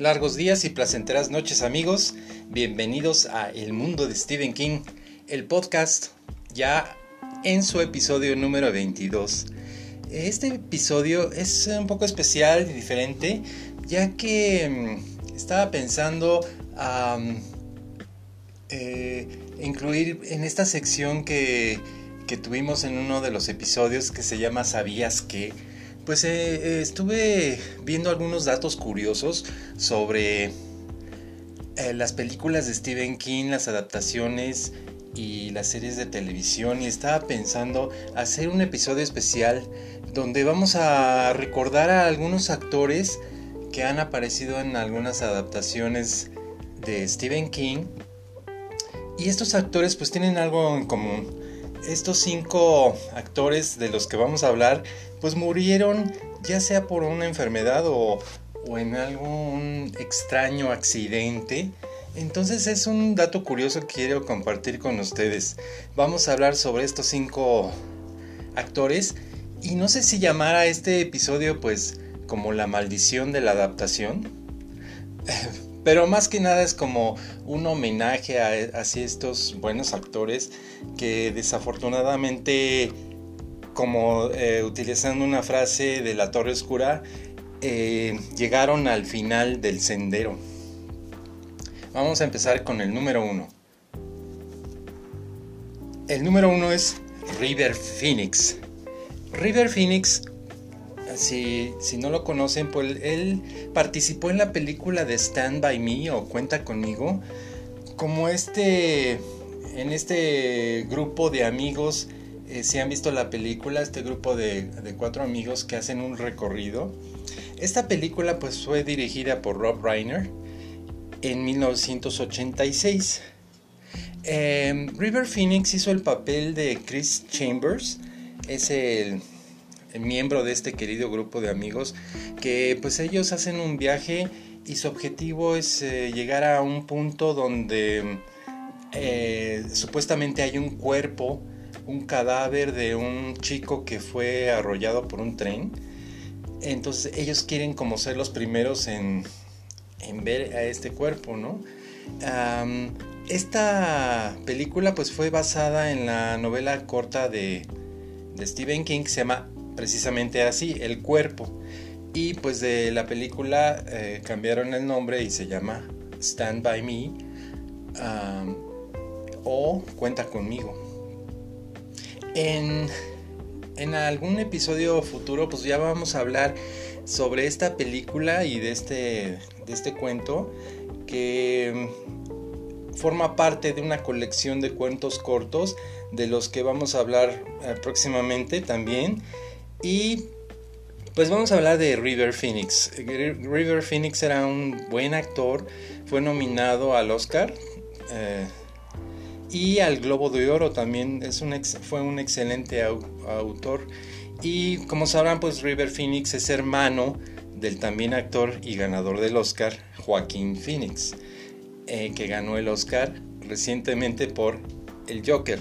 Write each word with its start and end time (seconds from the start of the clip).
Largos 0.00 0.34
días 0.34 0.64
y 0.64 0.70
placenteras 0.70 1.28
noches 1.28 1.60
amigos, 1.60 2.14
bienvenidos 2.48 3.26
a 3.26 3.50
El 3.50 3.74
Mundo 3.74 4.08
de 4.08 4.14
Stephen 4.14 4.54
King, 4.54 4.80
el 5.28 5.44
podcast 5.44 6.06
ya 6.54 6.96
en 7.44 7.62
su 7.62 7.82
episodio 7.82 8.34
número 8.34 8.72
22. 8.72 9.48
Este 10.10 10.46
episodio 10.46 11.30
es 11.32 11.66
un 11.66 11.86
poco 11.86 12.06
especial 12.06 12.66
y 12.70 12.72
diferente 12.72 13.42
ya 13.86 14.12
que 14.12 14.70
mm, 15.28 15.36
estaba 15.36 15.70
pensando 15.70 16.40
eh, 18.70 19.28
incluir 19.60 20.20
en 20.30 20.44
esta 20.44 20.64
sección 20.64 21.26
que, 21.26 21.78
que 22.26 22.38
tuvimos 22.38 22.84
en 22.84 22.96
uno 22.96 23.20
de 23.20 23.30
los 23.32 23.50
episodios 23.50 24.12
que 24.12 24.22
se 24.22 24.38
llama 24.38 24.64
¿Sabías 24.64 25.20
que? 25.20 25.52
Pues 26.04 26.24
eh, 26.24 26.54
eh, 26.54 26.80
estuve 26.80 27.60
viendo 27.84 28.10
algunos 28.10 28.44
datos 28.46 28.76
curiosos 28.76 29.44
sobre 29.76 30.46
eh, 31.76 31.92
las 31.94 32.12
películas 32.12 32.66
de 32.66 32.74
Stephen 32.74 33.18
King, 33.18 33.50
las 33.50 33.68
adaptaciones 33.68 34.72
y 35.14 35.50
las 35.50 35.66
series 35.66 35.96
de 35.96 36.06
televisión 36.06 36.80
y 36.80 36.86
estaba 36.86 37.26
pensando 37.26 37.90
hacer 38.14 38.48
un 38.48 38.60
episodio 38.60 39.02
especial 39.02 39.62
donde 40.14 40.44
vamos 40.44 40.74
a 40.74 41.32
recordar 41.34 41.90
a 41.90 42.06
algunos 42.06 42.48
actores 42.48 43.18
que 43.70 43.84
han 43.84 43.98
aparecido 44.00 44.58
en 44.60 44.76
algunas 44.76 45.22
adaptaciones 45.22 46.30
de 46.84 47.06
Stephen 47.06 47.50
King. 47.50 47.84
Y 49.18 49.28
estos 49.28 49.54
actores 49.54 49.96
pues 49.96 50.10
tienen 50.10 50.38
algo 50.38 50.76
en 50.76 50.86
común 50.86 51.49
estos 51.86 52.18
cinco 52.18 52.96
actores 53.14 53.78
de 53.78 53.88
los 53.88 54.06
que 54.06 54.16
vamos 54.16 54.44
a 54.44 54.48
hablar, 54.48 54.82
pues 55.20 55.34
murieron 55.34 56.12
ya 56.42 56.60
sea 56.60 56.86
por 56.86 57.02
una 57.02 57.26
enfermedad 57.26 57.84
o, 57.86 58.18
en 58.76 58.94
algún 58.94 59.92
extraño 59.98 60.70
accidente. 60.70 61.70
Entonces 62.14 62.66
es 62.66 62.86
un 62.86 63.14
dato 63.14 63.44
curioso 63.44 63.80
que 63.80 63.94
quiero 63.94 64.24
compartir 64.26 64.78
con 64.78 64.98
ustedes. 65.00 65.56
Vamos 65.96 66.28
a 66.28 66.32
hablar 66.32 66.56
sobre 66.56 66.84
estos 66.84 67.06
cinco 67.06 67.70
actores 68.56 69.14
y 69.62 69.74
no 69.74 69.88
sé 69.88 70.02
si 70.02 70.18
llamar 70.18 70.56
a 70.56 70.66
este 70.66 71.00
episodio 71.00 71.60
pues 71.60 72.00
como 72.26 72.52
la 72.52 72.66
maldición 72.66 73.32
de 73.32 73.40
la 73.40 73.52
adaptación. 73.52 74.28
Pero 75.84 76.06
más 76.06 76.28
que 76.28 76.40
nada 76.40 76.62
es 76.62 76.74
como 76.74 77.16
un 77.46 77.66
homenaje 77.66 78.40
a, 78.40 78.54
estos 78.82 79.56
buenos 79.60 79.94
actores 79.94 80.52
que 80.98 81.32
desafortunadamente, 81.32 82.92
como 83.72 84.30
eh, 84.34 84.62
utilizando 84.62 85.24
una 85.24 85.42
frase 85.42 86.02
de 86.02 86.14
la 86.14 86.30
Torre 86.30 86.52
Oscura, 86.52 87.02
eh, 87.62 88.18
llegaron 88.36 88.88
al 88.88 89.06
final 89.06 89.60
del 89.60 89.80
sendero. 89.80 90.38
Vamos 91.92 92.20
a 92.20 92.24
empezar 92.24 92.62
con 92.62 92.80
el 92.80 92.92
número 92.92 93.24
uno. 93.24 93.48
El 96.08 96.24
número 96.24 96.48
uno 96.50 96.72
es 96.72 96.96
River 97.40 97.74
Phoenix. 97.74 98.56
River 99.32 99.68
Phoenix 99.68 100.22
si, 101.16 101.72
no 101.98 102.10
lo 102.10 102.24
conocen, 102.24 102.70
pues 102.70 102.98
él 103.02 103.42
participó 103.74 104.30
en 104.30 104.38
la 104.38 104.52
película 104.52 105.04
de 105.04 105.14
Stand 105.14 105.60
By 105.60 105.78
Me 105.78 106.10
o 106.10 106.24
Cuenta 106.24 106.64
conmigo, 106.64 107.20
como 107.96 108.28
este, 108.28 109.20
en 109.74 109.92
este 109.92 110.86
grupo 110.88 111.30
de 111.30 111.44
amigos, 111.44 112.08
eh, 112.48 112.64
si 112.64 112.78
han 112.78 112.88
visto 112.88 113.12
la 113.12 113.30
película, 113.30 113.80
este 113.80 114.02
grupo 114.02 114.34
de, 114.34 114.70
cuatro 114.98 115.22
amigos 115.22 115.64
que 115.64 115.76
hacen 115.76 116.00
un 116.00 116.16
recorrido. 116.16 116.92
Esta 117.58 117.86
película 117.88 118.38
pues 118.38 118.64
fue 118.64 118.84
dirigida 118.84 119.42
por 119.42 119.58
Rob 119.58 119.84
Reiner 119.84 120.30
en 121.22 121.44
1986. 121.44 123.22
Em, 124.22 124.88
River 124.98 125.26
Phoenix 125.26 125.74
hizo 125.74 125.90
el 125.90 126.02
papel 126.02 126.54
de 126.54 126.78
Chris 126.84 127.24
Chambers, 127.30 128.00
es 128.48 128.70
el 128.70 129.20
miembro 129.98 130.44
de 130.44 130.52
este 130.52 130.72
querido 130.74 131.10
grupo 131.10 131.40
de 131.40 131.50
amigos 131.50 131.94
que 132.40 132.78
pues 132.80 133.00
ellos 133.00 133.32
hacen 133.32 133.58
un 133.58 133.76
viaje 133.76 134.28
y 134.66 134.76
su 134.76 134.88
objetivo 134.88 135.56
es 135.56 135.82
eh, 135.82 136.12
llegar 136.12 136.44
a 136.44 136.62
un 136.62 136.86
punto 136.86 137.34
donde 137.34 138.18
eh, 138.92 139.64
supuestamente 139.72 140.42
hay 140.42 140.58
un 140.58 140.76
cuerpo, 140.76 141.42
un 141.86 142.06
cadáver 142.06 142.72
de 142.72 142.94
un 142.94 143.36
chico 143.36 143.84
que 143.84 144.00
fue 144.00 144.50
arrollado 144.50 145.08
por 145.08 145.20
un 145.20 145.36
tren. 145.36 145.72
Entonces 146.62 147.16
ellos 147.16 147.42
quieren 147.42 147.72
como 147.72 147.96
ser 147.96 148.16
los 148.16 148.30
primeros 148.30 148.86
en, 148.86 149.24
ver 150.22 150.54
a 150.54 150.62
este 150.62 150.90
cuerpo, 150.90 151.36
¿no? 151.36 151.60
esta 153.28 154.36
película 154.44 154.94
pues 154.94 155.12
fue 155.12 155.30
basada 155.30 155.92
en 155.92 156.06
la 156.06 156.36
novela 156.36 156.86
corta 156.86 157.28
de, 157.28 157.62
de 158.34 158.46
Stephen 158.46 158.84
King 158.84 159.02
que 159.02 159.08
se 159.08 159.20
llama 159.20 159.49
precisamente 159.76 160.42
así, 160.42 160.76
el 160.80 161.02
cuerpo. 161.02 161.60
Y 162.12 162.34
pues 162.34 162.60
de 162.60 162.90
la 162.90 163.06
película 163.06 163.84
eh, 163.88 164.20
cambiaron 164.24 164.74
el 164.74 164.86
nombre 164.86 165.22
y 165.22 165.30
se 165.30 165.46
llama 165.46 165.86
Stand 166.20 166.62
By 166.62 166.82
Me 166.82 167.10
o 169.44 169.82
Cuenta 169.96 170.26
conmigo. 170.26 170.74
En, 172.34 172.88
en 173.76 173.94
algún 173.94 174.38
episodio 174.38 175.02
futuro 175.02 175.48
pues 175.48 175.62
ya 175.62 175.78
vamos 175.78 176.14
a 176.14 176.20
hablar 176.20 176.54
sobre 177.04 177.46
esta 177.46 177.76
película 177.76 178.44
y 178.44 178.60
de 178.60 178.70
este, 178.70 179.38
de 179.66 179.72
este 179.72 179.94
cuento 179.94 180.52
que 181.06 181.88
forma 182.94 183.34
parte 183.34 183.72
de 183.72 183.82
una 183.82 184.02
colección 184.02 184.60
de 184.60 184.72
cuentos 184.72 185.18
cortos 185.18 185.76
de 186.12 186.26
los 186.26 186.48
que 186.48 186.62
vamos 186.62 186.94
a 186.94 187.00
hablar 187.00 187.30
eh, 187.62 187.74
próximamente 187.82 188.60
también 188.60 189.22
y 189.82 190.24
pues 191.14 191.28
vamos 191.28 191.52
a 191.52 191.56
hablar 191.56 191.78
de 191.78 191.96
River 191.96 192.32
Phoenix. 192.32 192.92
River 192.96 193.82
Phoenix 193.82 194.22
era 194.22 194.46
un 194.46 194.86
buen 194.90 195.14
actor, 195.14 195.66
fue 196.06 196.20
nominado 196.20 196.96
al 196.96 197.10
Oscar 197.10 197.52
eh, 198.12 198.46
y 199.50 199.80
al 199.80 199.98
Globo 199.98 200.30
de 200.30 200.48
Oro 200.50 200.70
también. 200.70 201.22
Es 201.22 201.40
un 201.40 201.52
fue 201.64 202.00
un 202.00 202.18
excelente 202.18 202.82
autor. 202.82 203.86
Y 204.42 204.78
como 204.86 205.06
sabrán, 205.06 205.40
pues 205.40 205.62
River 205.62 205.90
Phoenix 205.90 206.32
es 206.34 206.48
hermano 206.48 207.18
del 207.56 207.78
también 207.78 208.14
actor 208.14 208.58
y 208.62 208.76
ganador 208.76 209.20
del 209.20 209.36
Oscar, 209.36 209.74
Joaquín 209.98 210.56
Phoenix, 210.56 211.14
eh, 211.86 212.12
que 212.14 212.26
ganó 212.26 212.56
el 212.56 212.68
Oscar 212.68 213.20
recientemente 213.46 214.28
por 214.28 214.58
El 215.08 215.22
Joker. 215.26 215.60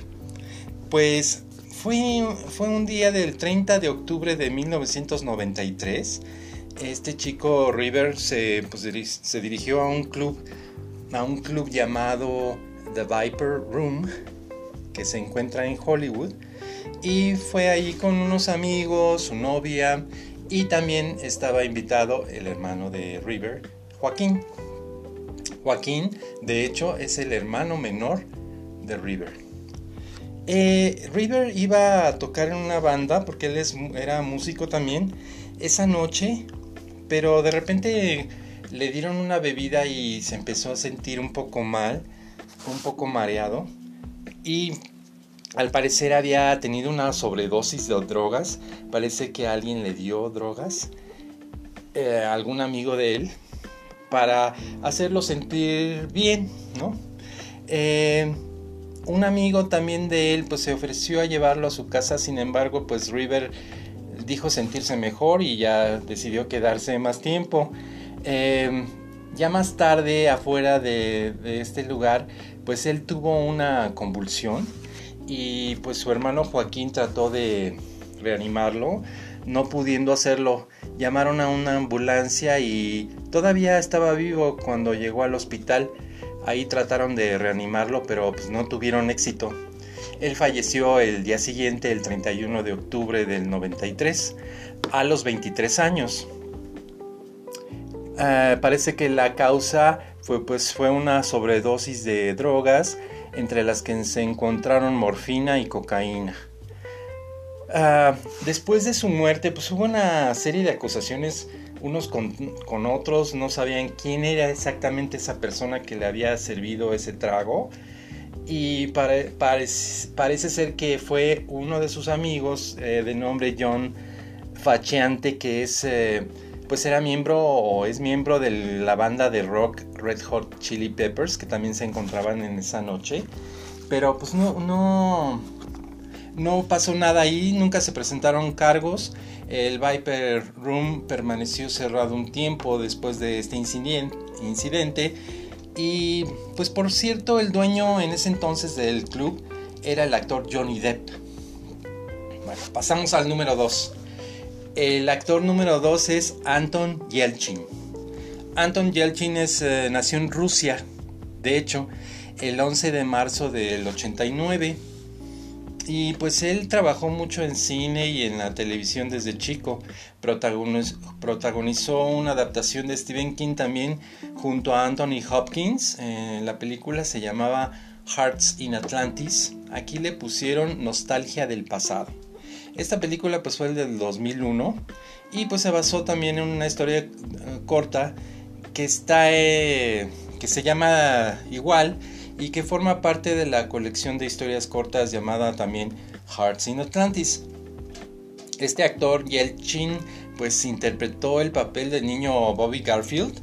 Pues 0.90 1.44
fue, 1.82 2.28
fue 2.50 2.68
un 2.68 2.86
día 2.86 3.12
del 3.14 3.38
30 3.38 3.80
de 3.80 3.88
octubre 3.88 4.36
de 4.36 4.50
1993. 4.50 6.22
Este 6.84 7.16
chico 7.16 7.72
River 7.72 8.18
se, 8.18 8.64
pues, 8.70 8.82
se 9.22 9.42
dirigió 9.42 9.80
a 9.80 9.88
un 9.88 10.04
club, 10.04 10.38
a 11.14 11.24
un 11.24 11.38
club 11.38 11.70
llamado 11.70 12.58
The 12.94 13.04
Viper 13.04 13.62
Room, 13.72 14.10
que 14.92 15.06
se 15.06 15.20
encuentra 15.20 15.66
en 15.68 15.78
Hollywood. 15.84 16.34
Y 17.02 17.36
fue 17.36 17.70
ahí 17.70 17.94
con 17.94 18.16
unos 18.16 18.50
amigos, 18.50 19.22
su 19.24 19.36
novia, 19.36 20.06
y 20.50 20.66
también 20.66 21.18
estaba 21.22 21.64
invitado 21.64 22.28
el 22.28 22.48
hermano 22.48 22.90
de 22.90 23.22
River, 23.26 23.62
Joaquín. 24.00 24.44
Joaquín, 25.64 26.18
de 26.42 26.66
hecho, 26.66 26.98
es 26.98 27.18
el 27.20 27.32
hermano 27.32 27.78
menor 27.78 28.26
de 28.84 28.98
River. 28.98 29.49
Eh, 30.52 31.08
River 31.14 31.56
iba 31.56 32.08
a 32.08 32.18
tocar 32.18 32.48
en 32.48 32.56
una 32.56 32.80
banda 32.80 33.24
porque 33.24 33.46
él 33.46 33.64
era 33.96 34.24
músico 34.24 34.68
también 34.68 35.14
esa 35.60 35.86
noche, 35.86 36.48
pero 37.08 37.44
de 37.44 37.52
repente 37.52 38.28
le 38.72 38.92
dieron 38.92 39.18
una 39.18 39.38
bebida 39.38 39.86
y 39.86 40.24
se 40.24 40.34
empezó 40.34 40.72
a 40.72 40.76
sentir 40.76 41.20
un 41.20 41.34
poco 41.34 41.62
mal, 41.62 42.02
un 42.66 42.80
poco 42.80 43.06
mareado 43.06 43.68
y 44.44 44.74
al 45.54 45.70
parecer 45.70 46.14
había 46.14 46.60
tenido 46.60 46.90
una 46.90 47.14
sobredosis 47.14 47.88
de 47.88 48.02
drogas, 48.02 48.60
parece 48.92 49.32
que 49.32 49.46
alguien 49.46 49.84
le 49.84 49.94
dio 49.94 50.32
drogas, 50.32 50.90
eh, 51.94 52.24
algún 52.28 52.60
amigo 52.60 52.96
de 52.96 53.16
él, 53.16 53.32
para 54.10 54.56
hacerlo 54.82 55.22
sentir 55.22 56.08
bien, 56.12 56.50
¿no? 56.80 56.98
Eh, 57.68 58.34
un 59.10 59.24
amigo 59.24 59.66
también 59.66 60.08
de 60.08 60.36
él 60.36 60.46
pues 60.48 60.62
se 60.62 60.72
ofreció 60.72 61.20
a 61.20 61.26
llevarlo 61.26 61.68
a 61.68 61.72
su 61.72 61.88
casa, 61.88 62.20
sin 62.20 62.38
embargo 62.38 62.86
pues 62.86 63.10
River 63.10 63.52
dijo 64.26 64.52
sentirse 64.52 64.96
mejor 64.98 65.42
y 65.42 65.58
ya 65.58 65.98
decidió 65.98 66.48
quedarse 66.48 67.00
más 67.00 67.20
tiempo. 67.20 67.72
Em, 68.24 68.86
ya 69.36 69.50
más 69.50 69.78
tarde 69.78 70.30
afuera 70.30 70.80
de, 70.80 71.34
este 71.44 71.84
lugar 71.84 72.28
pues 72.66 72.86
él 72.86 73.02
tuvo 73.02 73.44
una 73.44 73.94
convulsión 73.96 74.68
y 75.26 75.76
pues 75.78 75.98
su 75.98 76.12
hermano 76.12 76.44
Joaquín 76.44 76.92
trató 76.92 77.32
de 77.32 77.78
reanimarlo 78.22 79.02
no 79.48 79.70
pudiendo 79.70 80.14
hacerlo, 80.14 80.68
llamaron 81.00 81.42
a 81.42 81.50
una 81.50 81.76
ambulancia 81.76 82.60
y 82.60 83.10
todavía 83.32 83.80
estaba 83.80 84.14
vivo 84.14 84.58
cuando 84.58 84.94
llegó 84.94 85.24
al 85.24 85.34
hospital. 85.34 85.90
Ahí 86.46 86.66
trataron 86.66 87.16
de 87.16 87.38
reanimarlo, 87.38 88.04
pero 88.04 88.32
pues 88.32 88.50
no 88.50 88.68
tuvieron 88.68 89.10
éxito. 89.10 89.54
Él 90.20 90.36
falleció 90.36 91.00
el 91.00 91.24
día 91.24 91.38
siguiente, 91.38 91.92
el 91.92 92.02
31 92.02 92.64
de 92.64 92.74
octubre 92.74 93.26
del 93.26 93.50
93, 93.50 94.36
a 94.92 95.04
los 95.04 95.24
23 95.24 95.80
años. 95.80 96.28
Ah, 98.18 98.58
parece 98.62 98.96
que 98.96 99.08
la 99.10 99.36
causa 99.36 100.00
fue, 100.22 100.46
pues, 100.46 100.74
fue 100.74 100.90
una 100.90 101.24
sobredosis 101.24 102.04
de 102.04 102.34
drogas, 102.34 102.98
entre 103.34 103.64
las 103.64 103.82
que 103.82 104.04
se 104.04 104.22
encontraron 104.22 104.96
morfina 104.96 105.60
y 105.60 105.68
cocaína. 105.68 106.36
Ah, 107.74 108.16
después 108.46 108.84
de 108.84 108.94
su 108.94 109.08
muerte, 109.08 109.52
pues 109.52 109.72
hubo 109.72 109.86
una 109.86 110.34
serie 110.36 110.64
de 110.64 110.72
acusaciones 110.72 111.48
unos 111.82 112.08
con, 112.08 112.86
otros, 112.86 113.36
no 113.36 113.50
sabían 113.50 113.90
quién 113.90 114.26
era 114.26 114.50
exactamente 114.50 115.18
esa 115.18 115.40
persona 115.40 115.82
que 115.82 115.96
le 115.96 116.06
había 116.06 116.36
servido 116.38 116.94
ese 116.94 117.14
trago. 117.14 117.70
Y 118.46 118.88
parece 118.88 120.50
ser 120.50 120.76
que 120.76 120.98
fue 120.98 121.46
uno 121.48 121.80
de 121.80 121.88
sus 121.88 122.08
amigos 122.08 122.78
eh, 122.80 123.04
de 123.06 123.14
nombre 123.14 123.56
John 123.58 123.94
Facheante 124.56 125.38
que 125.38 125.64
es 125.64 125.84
eh, 125.84 126.28
pues 126.68 126.86
era 126.86 127.00
miembro 127.00 127.40
o 127.40 127.86
es 127.86 128.00
miembro 128.00 128.40
de 128.40 128.52
la 128.52 128.96
banda 128.96 129.30
de 129.30 129.44
rock 129.44 129.82
Red 129.96 130.22
Hot 130.22 130.60
Chili 130.60 130.90
Peppers 130.90 131.38
que 131.38 131.46
también 131.46 131.76
se 131.76 131.86
encontraban 131.86 132.44
en 132.44 132.58
esa 132.60 132.82
noche. 132.82 133.24
Pero 133.88 134.18
pues 134.18 134.34
no 134.34 134.60
no 134.60 135.42
no 136.40 136.66
pasó 136.68 136.96
nada 136.96 137.22
ahí 137.22 137.54
nunca 137.54 137.82
se 137.82 137.92
presentaron 137.92 138.54
cargos 138.54 139.14
el 139.50 139.80
Viper 139.80 140.44
Room 140.56 141.08
permaneció 141.08 141.70
cerrado 141.70 142.16
un 142.16 142.32
tiempo 142.32 142.78
después 142.78 143.20
de 143.20 143.40
este 143.40 143.56
incidente 143.56 145.16
y 145.76 146.26
pues 146.58 146.70
por 146.70 146.92
cierto, 146.92 147.40
el 147.40 147.54
dueño 147.54 148.02
en 148.02 148.12
ese 148.12 148.28
entonces 148.28 148.76
del 148.76 149.06
club 149.06 149.42
era 149.82 150.04
el 150.04 150.14
actor 150.14 150.46
Johnny 150.52 150.80
Depp. 150.80 151.10
Bueno, 152.46 152.62
pasamos 152.74 153.14
al 153.14 153.30
número 153.30 153.56
2. 153.56 153.94
El 154.76 155.08
actor 155.08 155.42
número 155.42 155.80
2 155.80 156.10
es 156.10 156.36
Anton 156.44 157.08
Yelchin. 157.10 157.62
Anton 158.56 158.92
Yelchin 158.92 159.38
es, 159.38 159.62
eh, 159.62 159.88
nació 159.90 160.18
en 160.18 160.30
Rusia, 160.32 160.84
de 161.42 161.58
hecho, 161.58 161.88
el 162.42 162.60
11 162.60 162.92
de 162.92 163.04
marzo 163.06 163.50
del 163.50 163.88
89 163.88 164.76
y 165.90 166.14
pues 166.14 166.44
él 166.44 166.68
trabajó 166.68 167.10
mucho 167.10 167.42
en 167.42 167.56
cine 167.56 168.10
y 168.10 168.22
en 168.22 168.38
la 168.38 168.54
televisión 168.54 169.10
desde 169.10 169.36
chico. 169.40 169.80
Protagonizó 170.22 172.06
una 172.06 172.34
adaptación 172.34 172.86
de 172.86 172.96
Stephen 172.96 173.36
King 173.36 173.56
también 173.56 174.00
junto 174.36 174.76
a 174.76 174.86
Anthony 174.86 175.24
Hopkins. 175.28 175.98
Eh, 176.00 176.42
la 176.44 176.60
película 176.60 177.04
se 177.04 177.22
llamaba 177.22 177.72
Hearts 178.06 178.58
in 178.60 178.76
Atlantis. 178.76 179.56
Aquí 179.72 179.98
le 179.98 180.12
pusieron 180.12 180.84
Nostalgia 180.84 181.48
del 181.48 181.66
pasado. 181.66 182.08
Esta 182.78 183.00
película 183.00 183.42
pues 183.42 183.58
fue 183.58 183.70
el 183.70 183.76
del 183.76 183.98
2001 183.98 184.76
y 185.32 185.48
pues 185.48 185.64
se 185.64 185.72
basó 185.72 186.04
también 186.04 186.38
en 186.38 186.48
una 186.50 186.68
historia 186.68 187.00
eh, 187.00 187.10
corta 187.66 188.14
que 188.76 188.84
está 188.84 189.32
eh, 189.32 190.08
que 190.40 190.48
se 190.48 190.62
llama 190.62 191.40
igual 191.50 191.98
y 192.40 192.50
que 192.50 192.64
forma 192.64 193.02
parte 193.02 193.36
de 193.36 193.46
la 193.46 193.68
colección 193.68 194.18
de 194.18 194.26
historias 194.26 194.66
cortas 194.66 195.12
llamada 195.12 195.56
también 195.56 195.94
Hearts 196.38 196.68
in 196.68 196.80
Atlantis. 196.80 197.44
Este 198.60 198.84
actor 198.84 199.26
Yelchin 199.26 199.98
pues 200.38 200.64
interpretó 200.66 201.42
el 201.42 201.52
papel 201.52 201.90
del 201.92 202.06
niño 202.06 202.56
Bobby 202.56 202.80
Garfield 202.80 203.40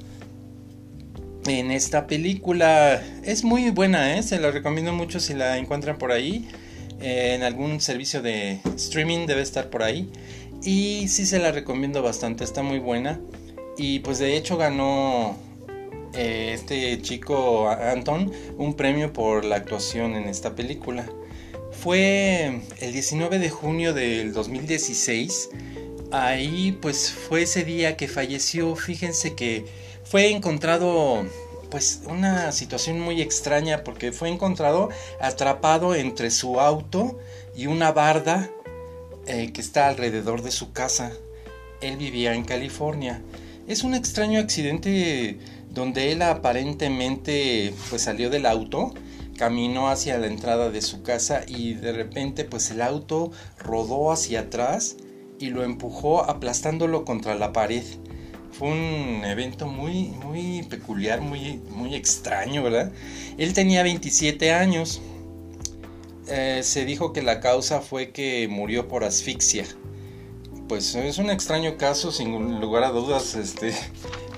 en 1.46 1.70
esta 1.70 2.06
película. 2.06 3.02
Es 3.22 3.44
muy 3.44 3.70
buena, 3.70 4.16
¿eh? 4.16 4.22
se 4.22 4.40
la 4.40 4.50
recomiendo 4.50 4.92
mucho 4.92 5.20
si 5.20 5.34
la 5.34 5.58
encuentran 5.58 5.98
por 5.98 6.12
ahí. 6.12 6.48
en 6.98 7.42
algún 7.42 7.80
servicio 7.82 8.22
de 8.22 8.60
streaming 8.76 9.26
debe 9.26 9.42
estar 9.42 9.68
por 9.68 9.82
ahí. 9.82 10.10
Y 10.62 11.08
sí 11.08 11.26
se 11.26 11.38
la 11.38 11.52
recomiendo 11.52 12.02
bastante, 12.02 12.44
está 12.44 12.62
muy 12.62 12.78
buena. 12.78 13.20
Y 13.76 13.98
pues 14.00 14.18
de 14.18 14.36
hecho 14.36 14.56
ganó 14.56 15.36
eh, 16.16 16.52
este 16.54 17.00
chico 17.02 17.68
Anton 17.68 18.32
un 18.56 18.74
premio 18.74 19.12
por 19.12 19.44
la 19.44 19.56
actuación 19.56 20.14
en 20.14 20.28
esta 20.28 20.54
película. 20.54 21.06
Fue 21.72 22.62
el 22.80 22.92
19 22.92 23.38
de 23.38 23.50
junio 23.50 23.92
del 23.92 24.32
2016. 24.32 25.50
Ahí 26.10 26.78
pues 26.80 27.12
fue 27.12 27.42
ese 27.42 27.64
día 27.64 27.96
que 27.96 28.08
falleció. 28.08 28.74
Fíjense 28.76 29.34
que 29.34 29.66
fue 30.04 30.30
encontrado 30.30 31.26
pues 31.70 32.02
una 32.06 32.52
situación 32.52 33.00
muy 33.00 33.20
extraña 33.20 33.84
porque 33.84 34.12
fue 34.12 34.28
encontrado 34.28 34.88
atrapado 35.20 35.94
entre 35.94 36.30
su 36.30 36.60
auto 36.60 37.18
y 37.54 37.66
una 37.66 37.92
barda 37.92 38.50
eh, 39.26 39.52
que 39.52 39.60
está 39.60 39.88
alrededor 39.88 40.42
de 40.42 40.50
su 40.50 40.72
casa. 40.72 41.12
Él 41.80 41.96
vivía 41.96 42.34
en 42.34 42.44
California. 42.44 43.20
Es 43.66 43.82
un 43.82 43.94
extraño 43.94 44.38
accidente 44.38 45.38
donde 45.76 46.10
él 46.10 46.22
aparentemente 46.22 47.72
pues 47.90 48.02
salió 48.02 48.30
del 48.30 48.46
auto, 48.46 48.94
caminó 49.36 49.88
hacia 49.90 50.16
la 50.16 50.26
entrada 50.26 50.70
de 50.70 50.80
su 50.80 51.02
casa 51.02 51.42
y 51.46 51.74
de 51.74 51.92
repente 51.92 52.44
pues 52.44 52.70
el 52.70 52.80
auto 52.80 53.30
rodó 53.58 54.10
hacia 54.10 54.40
atrás 54.40 54.96
y 55.38 55.50
lo 55.50 55.62
empujó 55.62 56.24
aplastándolo 56.24 57.04
contra 57.04 57.34
la 57.34 57.52
pared. 57.52 57.84
Fue 58.52 58.68
un 58.68 59.22
evento 59.26 59.66
muy, 59.66 60.08
muy 60.24 60.62
peculiar, 60.62 61.20
muy, 61.20 61.60
muy 61.68 61.94
extraño, 61.94 62.62
¿verdad? 62.62 62.90
Él 63.36 63.52
tenía 63.52 63.82
27 63.82 64.54
años. 64.54 65.02
Eh, 66.28 66.60
se 66.62 66.86
dijo 66.86 67.12
que 67.12 67.20
la 67.20 67.40
causa 67.40 67.82
fue 67.82 68.12
que 68.12 68.48
murió 68.48 68.88
por 68.88 69.04
asfixia. 69.04 69.66
Pues 70.68 70.94
es 70.94 71.18
un 71.18 71.28
extraño 71.28 71.76
caso, 71.76 72.10
sin 72.10 72.60
lugar 72.60 72.82
a 72.84 72.90
dudas, 72.92 73.34
este, 73.34 73.74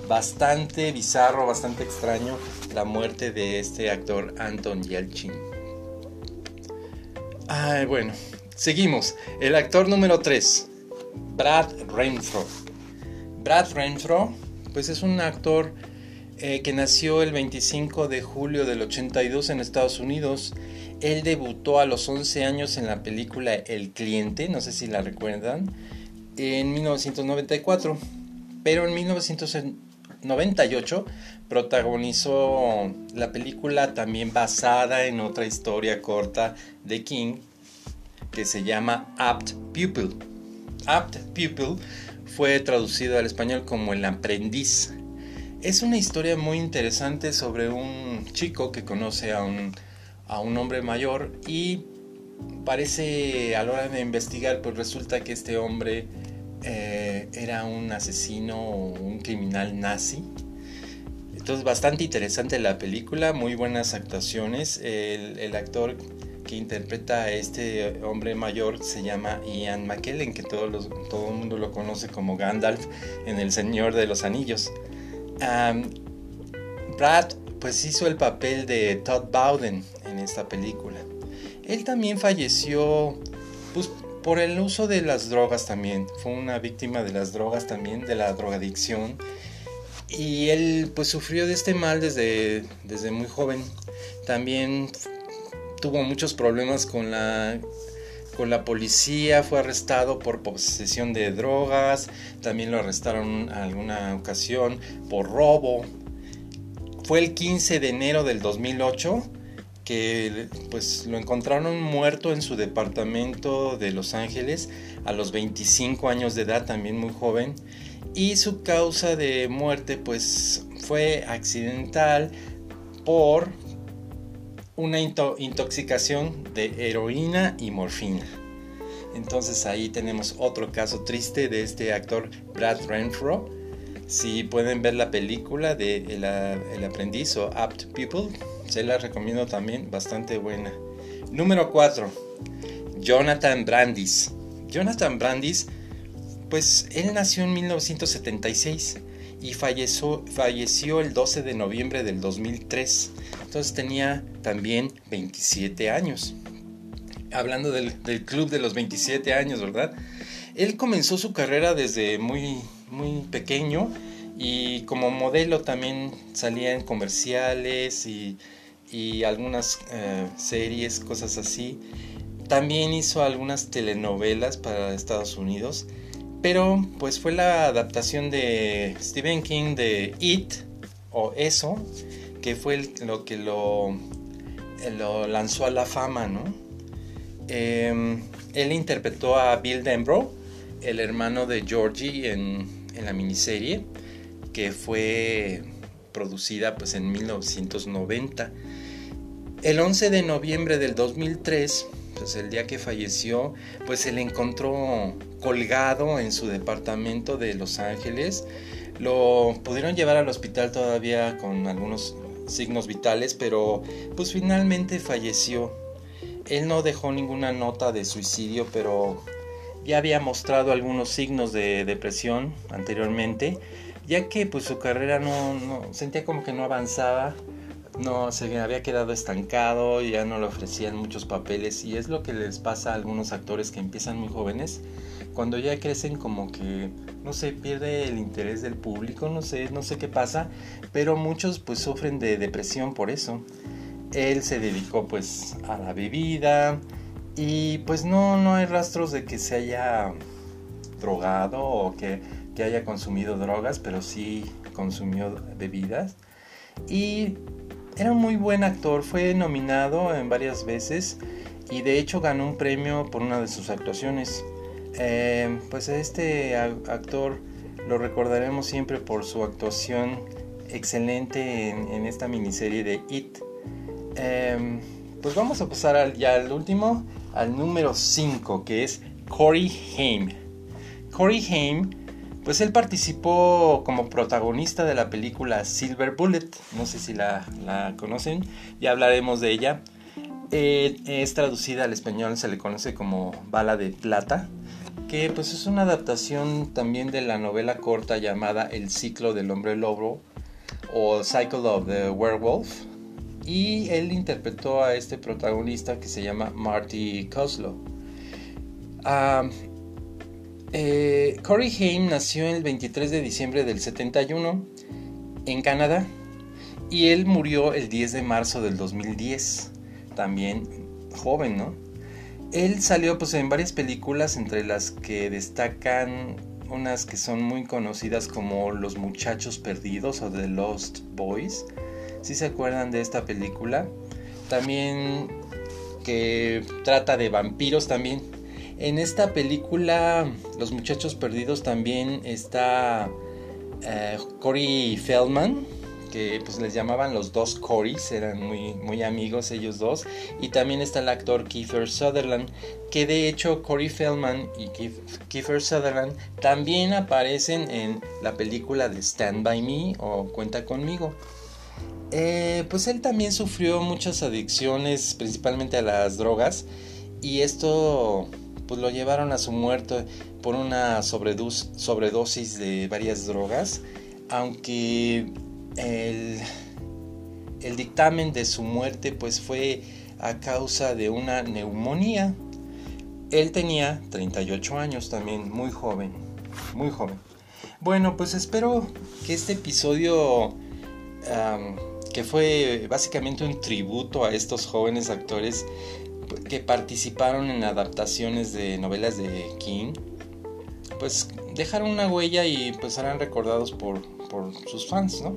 bastante 0.08 0.90
bizarro, 0.90 1.46
bastante 1.46 1.84
extraño 1.84 2.38
la 2.74 2.84
muerte 2.84 3.30
de 3.30 3.60
este 3.60 3.90
actor 3.90 4.34
Anton 4.38 4.82
Yelchin. 4.82 5.32
Ay, 7.46 7.86
bueno, 7.86 8.12
seguimos. 8.56 9.14
El 9.40 9.54
actor 9.54 9.88
número 9.88 10.20
3, 10.20 10.68
Brad 11.36 11.70
Renfro. 11.94 12.44
Brad 13.44 13.72
Renfro, 13.72 14.32
pues 14.72 14.88
es 14.88 15.02
un 15.02 15.20
actor 15.20 15.74
eh, 16.38 16.62
que 16.62 16.72
nació 16.72 17.22
el 17.22 17.32
25 17.32 18.08
de 18.08 18.22
julio 18.22 18.64
del 18.64 18.82
82 18.82 19.50
en 19.50 19.60
Estados 19.60 20.00
Unidos. 20.00 20.54
Él 21.00 21.22
debutó 21.22 21.80
a 21.80 21.86
los 21.86 22.08
11 22.08 22.44
años 22.44 22.76
en 22.76 22.86
la 22.86 23.02
película 23.02 23.54
El 23.54 23.90
Cliente, 23.90 24.48
no 24.48 24.60
sé 24.60 24.72
si 24.72 24.86
la 24.86 25.02
recuerdan, 25.02 25.70
en 26.36 26.72
1994. 26.72 27.96
Pero 28.64 28.86
en 28.86 28.94
1990 28.94 29.87
98 30.22 31.04
protagonizó 31.48 32.92
la 33.14 33.32
película 33.32 33.94
también 33.94 34.32
basada 34.32 35.06
en 35.06 35.20
otra 35.20 35.46
historia 35.46 36.02
corta 36.02 36.54
de 36.84 37.04
King 37.04 37.36
que 38.30 38.44
se 38.44 38.62
llama 38.62 39.14
Apt 39.18 39.52
Pupil. 39.72 40.16
Apt 40.86 41.16
Pupil 41.28 41.76
fue 42.26 42.60
traducido 42.60 43.18
al 43.18 43.26
español 43.26 43.64
como 43.64 43.92
El 43.92 44.04
aprendiz. 44.04 44.92
Es 45.62 45.82
una 45.82 45.96
historia 45.96 46.36
muy 46.36 46.58
interesante 46.58 47.32
sobre 47.32 47.68
un 47.68 48.26
chico 48.32 48.70
que 48.70 48.84
conoce 48.84 49.32
a 49.32 49.42
un, 49.42 49.72
a 50.26 50.40
un 50.40 50.56
hombre 50.56 50.82
mayor 50.82 51.32
y 51.46 51.84
parece 52.64 53.56
a 53.56 53.64
la 53.64 53.72
hora 53.72 53.88
de 53.88 54.00
investigar 54.00 54.62
pues 54.62 54.76
resulta 54.76 55.24
que 55.24 55.32
este 55.32 55.56
hombre 55.56 56.06
eh, 56.62 57.28
era 57.32 57.64
un 57.64 57.90
asesino 57.92 58.70
un 58.70 59.18
criminal 59.20 59.78
nazi. 59.78 60.22
Entonces 61.36 61.64
bastante 61.64 62.04
interesante 62.04 62.58
la 62.58 62.78
película, 62.78 63.32
muy 63.32 63.54
buenas 63.54 63.94
actuaciones. 63.94 64.80
El, 64.82 65.54
actor 65.56 65.96
que 66.44 66.56
interpreta 66.56 67.22
a 67.22 67.30
este 67.30 68.02
hombre 68.02 68.34
mayor 68.34 68.82
se 68.82 69.02
llama 69.02 69.40
Ian 69.46 69.86
McKellen, 69.86 70.34
que 70.34 70.42
todo, 70.42 70.68
todo 71.08 71.28
el 71.28 71.34
mundo 71.34 71.58
lo 71.58 71.70
conoce 71.72 72.08
como 72.08 72.36
Gandalf 72.36 72.86
en 73.26 73.38
El 73.38 73.52
Señor 73.52 73.94
de 73.94 74.06
los 74.06 74.24
Anillos. 74.24 74.70
Brad 76.98 77.32
pues 77.60 77.84
hizo 77.84 78.06
el 78.06 78.16
papel 78.16 78.66
de 78.66 78.96
Todd 78.96 79.24
Bowden 79.32 79.84
en 80.06 80.18
esta 80.18 80.48
película. 80.48 80.98
Él 81.64 81.84
también 81.84 82.18
falleció 82.18 83.18
pues, 83.74 83.90
por 84.28 84.40
el 84.40 84.60
uso 84.60 84.86
de 84.86 85.00
las 85.00 85.30
drogas 85.30 85.64
también. 85.64 86.06
Fue 86.22 86.32
una 86.32 86.58
víctima 86.58 87.02
de 87.02 87.12
las 87.12 87.32
drogas 87.32 87.66
también, 87.66 88.04
de 88.04 88.14
la 88.14 88.30
drogadicción. 88.34 89.16
Y 90.06 90.50
él 90.50 90.92
pues 90.94 91.08
sufrió 91.08 91.46
de 91.46 91.54
este 91.54 91.72
mal 91.72 92.02
desde, 92.02 92.64
desde 92.84 93.10
muy 93.10 93.26
joven. 93.26 93.64
También 94.26 94.90
tuvo 95.80 96.02
muchos 96.02 96.34
problemas 96.34 96.84
con 96.84 97.10
la, 97.10 97.58
con 98.36 98.50
la 98.50 98.66
policía, 98.66 99.42
fue 99.42 99.60
arrestado 99.60 100.18
por 100.18 100.42
posesión 100.42 101.14
de 101.14 101.32
drogas, 101.32 102.10
también 102.42 102.70
lo 102.70 102.80
arrestaron 102.80 103.48
alguna 103.48 104.14
ocasión 104.14 104.78
por 105.08 105.30
robo. 105.30 105.86
Fue 107.04 107.20
el 107.20 107.32
15 107.32 107.80
de 107.80 107.88
enero 107.88 108.24
del 108.24 108.42
2008 108.42 109.22
que 109.88 110.50
pues 110.70 111.06
lo 111.06 111.16
encontraron 111.16 111.80
muerto 111.80 112.34
en 112.34 112.42
su 112.42 112.56
departamento 112.56 113.78
de 113.78 113.90
Los 113.90 114.12
Ángeles 114.12 114.68
a 115.06 115.12
los 115.12 115.32
25 115.32 116.10
años 116.10 116.34
de 116.34 116.42
edad, 116.42 116.66
también 116.66 116.98
muy 116.98 117.10
joven, 117.10 117.54
y 118.14 118.36
su 118.36 118.62
causa 118.62 119.16
de 119.16 119.48
muerte 119.48 119.96
pues 119.96 120.66
fue 120.80 121.24
accidental 121.26 122.30
por 123.06 123.48
una 124.76 125.00
intoxicación 125.00 126.44
de 126.52 126.90
heroína 126.90 127.56
y 127.58 127.70
morfina. 127.70 128.26
Entonces 129.14 129.64
ahí 129.64 129.88
tenemos 129.88 130.34
otro 130.36 130.70
caso 130.70 131.02
triste 131.04 131.48
de 131.48 131.62
este 131.62 131.94
actor 131.94 132.28
Brad 132.52 132.86
Renfro. 132.86 133.48
Si 134.06 134.44
pueden 134.44 134.82
ver 134.82 134.92
la 134.92 135.10
película 135.10 135.74
de 135.74 135.96
El, 135.96 136.24
el 136.24 136.84
aprendiz 136.84 137.38
o 137.38 137.48
Apt 137.54 137.86
People, 137.94 138.28
se 138.68 138.82
la 138.82 138.98
recomiendo 138.98 139.46
también, 139.46 139.90
bastante 139.90 140.38
buena. 140.38 140.72
Número 141.30 141.70
4. 141.70 142.10
Jonathan 143.00 143.64
Brandis. 143.64 144.32
Jonathan 144.68 145.18
Brandis, 145.18 145.66
pues 146.50 146.88
él 146.92 147.12
nació 147.14 147.44
en 147.44 147.54
1976 147.54 148.98
y 149.40 149.54
falleció, 149.54 150.24
falleció 150.32 151.00
el 151.00 151.14
12 151.14 151.42
de 151.42 151.54
noviembre 151.54 152.02
del 152.02 152.20
2003. 152.20 153.12
Entonces 153.44 153.72
tenía 153.74 154.24
también 154.42 154.92
27 155.10 155.90
años. 155.90 156.34
Hablando 157.32 157.70
del, 157.70 158.02
del, 158.02 158.24
club 158.24 158.50
de 158.50 158.58
los 158.58 158.74
27 158.74 159.34
años, 159.34 159.60
¿verdad? 159.60 159.92
Él 160.54 160.76
comenzó 160.76 161.18
su 161.18 161.32
carrera 161.32 161.74
desde 161.74 162.18
muy, 162.18 162.58
muy 162.90 163.22
pequeño 163.30 163.90
y 164.38 164.82
como 164.82 165.10
modelo 165.10 165.60
también 165.62 166.12
salía 166.32 166.72
en 166.72 166.82
comerciales 166.82 168.06
y, 168.06 168.38
y 168.90 169.24
algunas 169.24 169.80
eh, 169.90 170.26
series, 170.36 171.00
cosas 171.00 171.38
así. 171.38 171.78
También 172.48 172.92
hizo 172.92 173.22
algunas 173.22 173.70
telenovelas 173.70 174.56
para 174.56 174.94
Estados 174.94 175.36
Unidos. 175.36 175.86
Pero 176.42 176.86
pues 176.98 177.18
fue 177.18 177.32
la 177.32 177.66
adaptación 177.66 178.30
de 178.30 178.96
Stephen 179.00 179.42
King 179.42 179.74
de 179.74 180.14
It 180.20 180.54
o 181.10 181.32
Eso 181.36 181.84
que 182.40 182.54
fue 182.54 182.90
lo 183.04 183.24
que 183.24 183.36
lo, 183.36 183.96
lo, 184.96 185.26
lanzó 185.26 185.66
a 185.66 185.70
la 185.70 185.84
fama, 185.84 186.26
¿no? 186.28 186.44
Em, 187.48 188.22
él 188.54 188.72
interpretó 188.72 189.36
a 189.36 189.56
Bill 189.56 189.82
Denbrough, 189.82 190.30
el 190.82 191.00
hermano 191.00 191.46
de 191.46 191.62
Georgie 191.66 192.30
en, 192.30 192.86
en, 192.94 193.04
la 193.04 193.12
miniserie, 193.12 193.84
que 194.52 194.72
fue 194.72 195.62
producida 196.12 196.76
pues 196.76 196.94
en 196.94 197.10
1990. 197.10 198.52
El 199.62 199.80
11 199.80 200.10
de 200.10 200.22
noviembre 200.22 200.78
del 200.78 200.94
2003, 200.94 201.86
pues 202.14 202.36
el 202.36 202.48
día 202.48 202.68
que 202.68 202.78
falleció, 202.78 203.54
pues 203.86 203.98
se 203.98 204.12
le 204.12 204.20
encontró 204.20 205.14
colgado 205.40 206.20
en 206.20 206.30
su 206.30 206.46
departamento 206.46 207.36
de 207.36 207.54
Los 207.54 207.80
Ángeles. 207.80 208.44
Lo 209.00 209.58
pudieron 209.64 209.96
llevar 209.96 210.16
al 210.16 210.28
hospital 210.28 210.70
todavía 210.70 211.38
con 211.38 211.66
algunos 211.66 212.14
signos 212.46 212.86
vitales, 212.86 213.34
pero 213.34 213.82
pues 214.16 214.32
finalmente 214.32 215.00
falleció. 215.00 215.72
Él 216.46 216.68
no 216.68 216.82
dejó 216.82 217.10
ninguna 217.10 217.52
nota 217.52 217.90
de 217.90 218.04
suicidio, 218.04 218.64
pero 218.72 219.24
ya 219.84 219.98
había 219.98 220.20
mostrado 220.20 220.70
algunos 220.70 221.08
signos 221.08 221.52
de 221.52 221.84
depresión 221.84 222.54
anteriormente, 222.70 223.58
ya 224.06 224.28
que 224.28 224.46
pues 224.46 224.64
su 224.64 224.78
carrera 224.78 225.18
no, 225.18 225.82
sentía 225.92 226.24
como 226.24 226.44
que 226.44 226.52
no 226.52 226.62
avanzaba, 226.62 227.34
no 227.98 228.30
se 228.32 228.60
había 228.60 228.82
quedado 228.82 229.12
estancado, 229.12 230.00
ya 230.00 230.24
no 230.24 230.38
le 230.38 230.46
ofrecían 230.46 230.96
muchos 230.96 231.24
papeles 231.24 231.84
y 231.84 231.96
es 231.96 232.08
lo 232.08 232.22
que 232.22 232.32
les 232.32 232.58
pasa 232.58 232.92
a 232.92 232.94
algunos 232.94 233.32
actores 233.32 233.70
que 233.70 233.80
empiezan 233.80 234.18
muy 234.18 234.28
jóvenes. 234.28 234.80
Cuando 235.34 235.58
ya 235.58 235.78
crecen 235.78 236.16
como 236.16 236.50
que 236.50 236.90
no 237.24 237.32
sé 237.32 237.52
pierde 237.52 238.04
el 238.08 238.18
interés 238.18 238.62
del 238.62 238.74
público 238.74 239.28
no 239.28 239.42
sé 239.42 239.70
no 239.70 239.82
sé 239.82 239.98
qué 239.98 240.08
pasa 240.08 240.48
pero 240.92 241.16
muchos 241.16 241.58
pues 241.58 241.78
sufren 241.78 242.18
de 242.18 242.38
depresión 242.38 242.94
por 242.94 243.10
eso. 243.10 243.42
Él 244.14 244.42
se 244.42 244.58
dedicó 244.58 245.06
pues 245.06 245.56
a 245.68 245.76
la 245.76 245.92
bebida 245.92 246.78
y 247.36 247.78
pues 247.78 248.04
no 248.04 248.36
no 248.36 248.54
hay 248.54 248.66
rastros 248.66 249.12
de 249.12 249.24
que 249.24 249.38
se 249.38 249.56
haya 249.56 250.12
drogado 251.00 251.62
o 251.62 251.96
que, 251.96 252.20
que 252.54 252.62
haya 252.62 252.84
consumido 252.84 253.36
drogas 253.36 253.78
pero 253.78 254.02
sí 254.02 254.44
consumió 254.72 255.34
bebidas. 255.56 256.16
Y 256.88 257.34
era 257.98 258.12
un 258.12 258.18
muy 258.18 258.36
buen 258.36 258.64
actor 258.64 259.02
fue 259.02 259.34
nominado 259.34 260.14
en 260.14 260.28
varias 260.28 260.64
veces 260.64 261.18
y 261.70 261.82
de 261.82 261.98
hecho 261.98 262.20
ganó 262.20 262.46
un 262.46 262.56
premio 262.56 263.10
por 263.10 263.22
una 263.22 263.40
de 263.40 263.48
sus 263.48 263.70
actuaciones 263.70 264.44
eh, 264.98 265.58
pues 265.70 265.88
este 265.88 266.56
actor 266.56 267.38
lo 267.88 267.98
recordaremos 267.98 268.66
siempre 268.66 268.98
por 268.98 269.24
su 269.24 269.42
actuación 269.42 270.20
excelente 270.68 271.70
en, 271.70 272.06
esta 272.06 272.28
miniserie 272.28 272.84
de 272.84 273.00
It. 273.08 273.38
Em, 274.16 274.80
pues 275.22 275.34
vamos 275.34 275.60
a 275.60 275.68
pasar 275.68 276.14
ya 276.14 276.34
al 276.34 276.52
último, 276.52 277.04
al 277.32 277.56
número 277.56 277.94
5, 277.94 278.64
que 278.64 278.84
es 278.84 279.00
Corey 279.28 279.70
Haim. 279.96 280.30
Corey 281.12 281.44
Haim, 281.50 281.90
pues 282.48 282.62
él 282.62 282.72
participó 282.72 283.82
como 283.84 284.08
protagonista 284.08 284.86
de 284.86 284.94
la 284.94 285.10
película 285.10 285.66
Silver 285.66 286.12
Bullet, 286.16 286.48
no 286.78 286.86
sé 286.86 286.98
si 286.98 287.12
la, 287.12 287.44
conocen, 287.98 288.42
ya 288.80 288.92
hablaremos 288.92 289.40
de 289.40 289.50
ella. 289.50 289.82
Eh, 290.50 290.96
es 291.04 291.34
traducida 291.34 291.84
al 291.84 291.92
español, 291.92 292.38
se 292.38 292.48
le 292.48 292.56
conoce 292.56 292.94
como 292.94 293.32
Bala 293.50 293.76
de 293.76 293.90
Plata 293.90 294.48
que 295.08 295.28
pues 295.28 295.52
es 295.52 295.66
una 295.66 295.82
adaptación 295.82 296.72
también 296.72 297.10
de 297.10 297.20
la 297.20 297.36
novela 297.36 297.76
corta 297.76 298.16
llamada 298.16 298.62
El 298.62 298.88
ciclo 298.88 299.34
del 299.34 299.50
hombre 299.50 299.76
lobo 299.76 300.22
o 300.94 301.24
Cycle 301.24 301.68
of 301.68 301.86
the 301.86 302.08
Werewolf 302.08 302.84
y 303.44 303.90
él 303.90 304.10
interpretó 304.10 304.82
a 304.82 304.94
este 304.94 305.18
protagonista 305.18 306.00
que 306.00 306.08
se 306.08 306.22
llama 306.22 306.50
Marty 306.54 307.28
Coslow. 307.28 307.76
Eh, 310.72 311.36
Corey 311.42 311.74
Haim 311.80 312.08
nació 312.08 312.46
el 312.46 312.62
23 312.62 313.10
de 313.10 313.22
diciembre 313.22 313.64
del 313.64 313.80
71 313.80 314.64
en 315.46 315.62
Canadá 315.62 316.06
y 316.90 317.08
él 317.08 317.26
murió 317.26 317.72
el 317.72 317.88
10 317.88 318.12
de 318.12 318.22
marzo 318.22 318.60
del 318.60 318.76
2010, 318.76 319.70
también 320.14 320.68
joven, 321.14 321.56
¿no? 321.56 321.74
Él 322.52 322.80
salió 322.82 323.18
pues 323.18 323.34
en 323.34 323.48
varias 323.48 323.72
películas 323.72 324.36
entre 324.36 324.64
las 324.64 324.90
que 324.90 325.28
destacan 325.28 326.36
unas 326.70 327.06
que 327.06 327.16
son 327.16 327.42
muy 327.42 327.64
conocidas 327.64 328.28
como 328.28 328.70
Los 328.70 328.96
Muchachos 328.96 329.58
Perdidos 329.58 330.22
o 330.22 330.30
The 330.30 330.48
Lost 330.48 331.00
Boys. 331.14 331.64
Si 332.22 332.34
se 332.34 332.46
acuerdan 332.46 332.90
de 332.90 333.00
esta 333.00 333.24
película. 333.24 333.86
También 334.48 335.28
que 336.04 336.64
trata 336.84 337.16
de 337.16 337.28
vampiros 337.28 337.86
también. 337.86 338.22
En 338.78 338.98
esta 338.98 339.32
película 339.32 340.32
Los 340.58 340.72
Muchachos 340.72 341.14
Perdidos 341.14 341.62
también 341.62 342.20
está 342.24 343.10
eh, 343.82 344.18
Corey 344.40 344.96
Feldman 344.96 345.66
que 346.08 346.40
pues 346.44 346.58
les 346.58 346.74
llamaban 346.74 347.14
los 347.14 347.32
dos 347.32 347.54
Corys, 347.54 348.12
eran 348.12 348.42
muy, 348.42 348.74
muy 348.74 349.02
amigos 349.02 349.50
ellos 349.50 349.78
dos. 349.78 350.06
Y 350.40 350.48
también 350.48 350.80
está 350.80 351.00
el 351.00 351.08
actor 351.08 351.44
Kiefer 351.44 351.88
Sutherland, 351.88 352.50
que 352.90 353.06
de 353.06 353.28
hecho 353.28 353.62
Corey 353.62 353.88
Feldman 353.88 354.48
y 354.58 354.68
Kiefer 355.28 355.62
Sutherland 355.62 356.16
también 356.40 356.92
aparecen 356.92 357.70
en 357.70 358.00
la 358.22 358.36
película 358.36 358.88
de 358.88 359.00
Stand 359.00 359.44
By 359.44 359.62
Me 359.62 359.94
o 359.98 360.24
Cuenta 360.28 360.64
conmigo. 360.64 361.14
Eh, 362.10 362.64
pues 362.70 362.86
él 362.86 363.02
también 363.02 363.32
sufrió 363.32 363.82
muchas 363.82 364.22
adicciones, 364.22 365.14
principalmente 365.14 365.76
a 365.76 365.82
las 365.82 366.16
drogas, 366.16 366.64
y 367.20 367.42
esto 367.42 368.28
pues 368.68 368.80
lo 368.80 368.90
llevaron 368.90 369.32
a 369.32 369.38
su 369.38 369.50
muerte 369.50 370.04
por 370.42 370.54
una 370.54 371.02
sobredosis 371.02 372.58
de 372.58 372.86
varias 372.86 373.26
drogas, 373.26 373.80
aunque 374.28 375.32
el, 375.76 376.40
dictamen 377.76 378.32
de 378.32 378.44
su 378.44 378.62
muerte 378.62 379.12
pues 379.12 379.40
fue 379.40 379.82
a 380.20 380.38
causa 380.38 380.94
de 380.94 381.08
una 381.10 381.42
neumonía. 381.42 382.34
Él 383.30 383.52
tenía 383.52 384.00
38 384.10 384.78
años 384.78 385.08
también, 385.08 385.50
muy 385.50 385.70
joven, 385.70 386.12
muy 386.74 386.90
joven. 386.90 387.18
Bueno, 387.80 388.16
pues 388.16 388.34
espero 388.34 388.86
que 389.26 389.34
este 389.34 389.54
episodio, 389.54 390.54
que 392.12 392.24
fue 392.24 392.86
básicamente 392.88 393.44
un 393.44 393.60
tributo 393.60 394.24
a 394.24 394.34
estos 394.34 394.66
jóvenes 394.66 395.10
actores, 395.10 395.64
que 396.48 396.60
participaron 396.60 397.50
en 397.50 397.64
adaptaciones 397.64 398.52
de 398.52 398.78
novelas 398.78 399.16
de 399.16 399.46
King, 399.58 399.92
pues 400.98 401.28
dejaron 401.54 401.90
una 401.90 402.08
huella 402.08 402.46
y 402.46 402.72
pues 402.80 402.94
serán 402.94 403.18
recordados 403.18 403.72
por, 403.72 404.02
por 404.28 404.52
sus 404.68 404.88
fans, 404.88 405.22
¿no? 405.22 405.34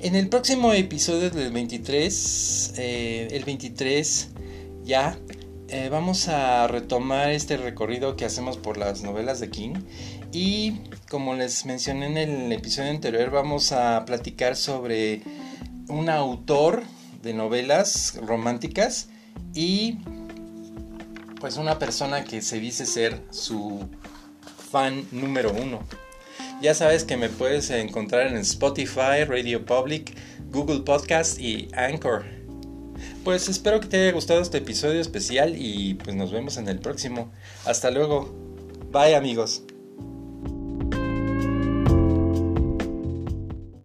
En 0.00 0.16
el 0.16 0.28
próximo 0.28 0.72
episodio 0.72 1.30
del 1.30 1.52
23, 1.52 2.74
eh, 2.76 3.28
el 3.30 3.44
23 3.44 4.30
ya, 4.84 5.16
eh, 5.68 5.88
vamos 5.90 6.26
a 6.26 6.66
retomar 6.66 7.30
este 7.30 7.56
recorrido 7.56 8.16
que 8.16 8.24
hacemos 8.24 8.56
por 8.56 8.78
las 8.78 9.02
novelas 9.02 9.38
de 9.38 9.50
King 9.50 9.74
y 10.32 10.72
como 11.08 11.34
les 11.34 11.66
mencioné 11.66 12.06
en 12.06 12.16
el 12.16 12.52
episodio 12.52 12.90
anterior 12.90 13.30
vamos 13.30 13.70
a 13.70 14.04
platicar 14.04 14.56
sobre 14.56 15.22
un 15.88 16.08
autor 16.08 16.82
de 17.22 17.32
novelas 17.32 18.18
románticas 18.20 19.08
y 19.54 19.98
pues 21.40 21.56
una 21.56 21.78
persona 21.78 22.24
que 22.24 22.40
se 22.40 22.60
dice 22.60 22.86
ser 22.86 23.20
su 23.30 23.88
fan 24.70 25.06
número 25.10 25.52
uno. 25.52 25.80
Ya 26.60 26.74
sabes 26.74 27.04
que 27.04 27.16
me 27.16 27.28
puedes 27.28 27.70
encontrar 27.70 28.28
en 28.28 28.36
Spotify, 28.36 29.24
Radio 29.26 29.66
Public, 29.66 30.16
Google 30.50 30.80
Podcast 30.80 31.40
y 31.40 31.68
Anchor. 31.74 32.24
Pues 33.24 33.48
espero 33.48 33.80
que 33.80 33.88
te 33.88 34.00
haya 34.00 34.12
gustado 34.12 34.40
este 34.40 34.58
episodio 34.58 35.00
especial 35.00 35.54
y 35.56 35.94
pues 35.94 36.14
nos 36.14 36.30
vemos 36.30 36.56
en 36.56 36.68
el 36.68 36.78
próximo. 36.78 37.32
Hasta 37.64 37.90
luego. 37.90 38.32
Bye 38.92 39.16
amigos. 39.16 39.64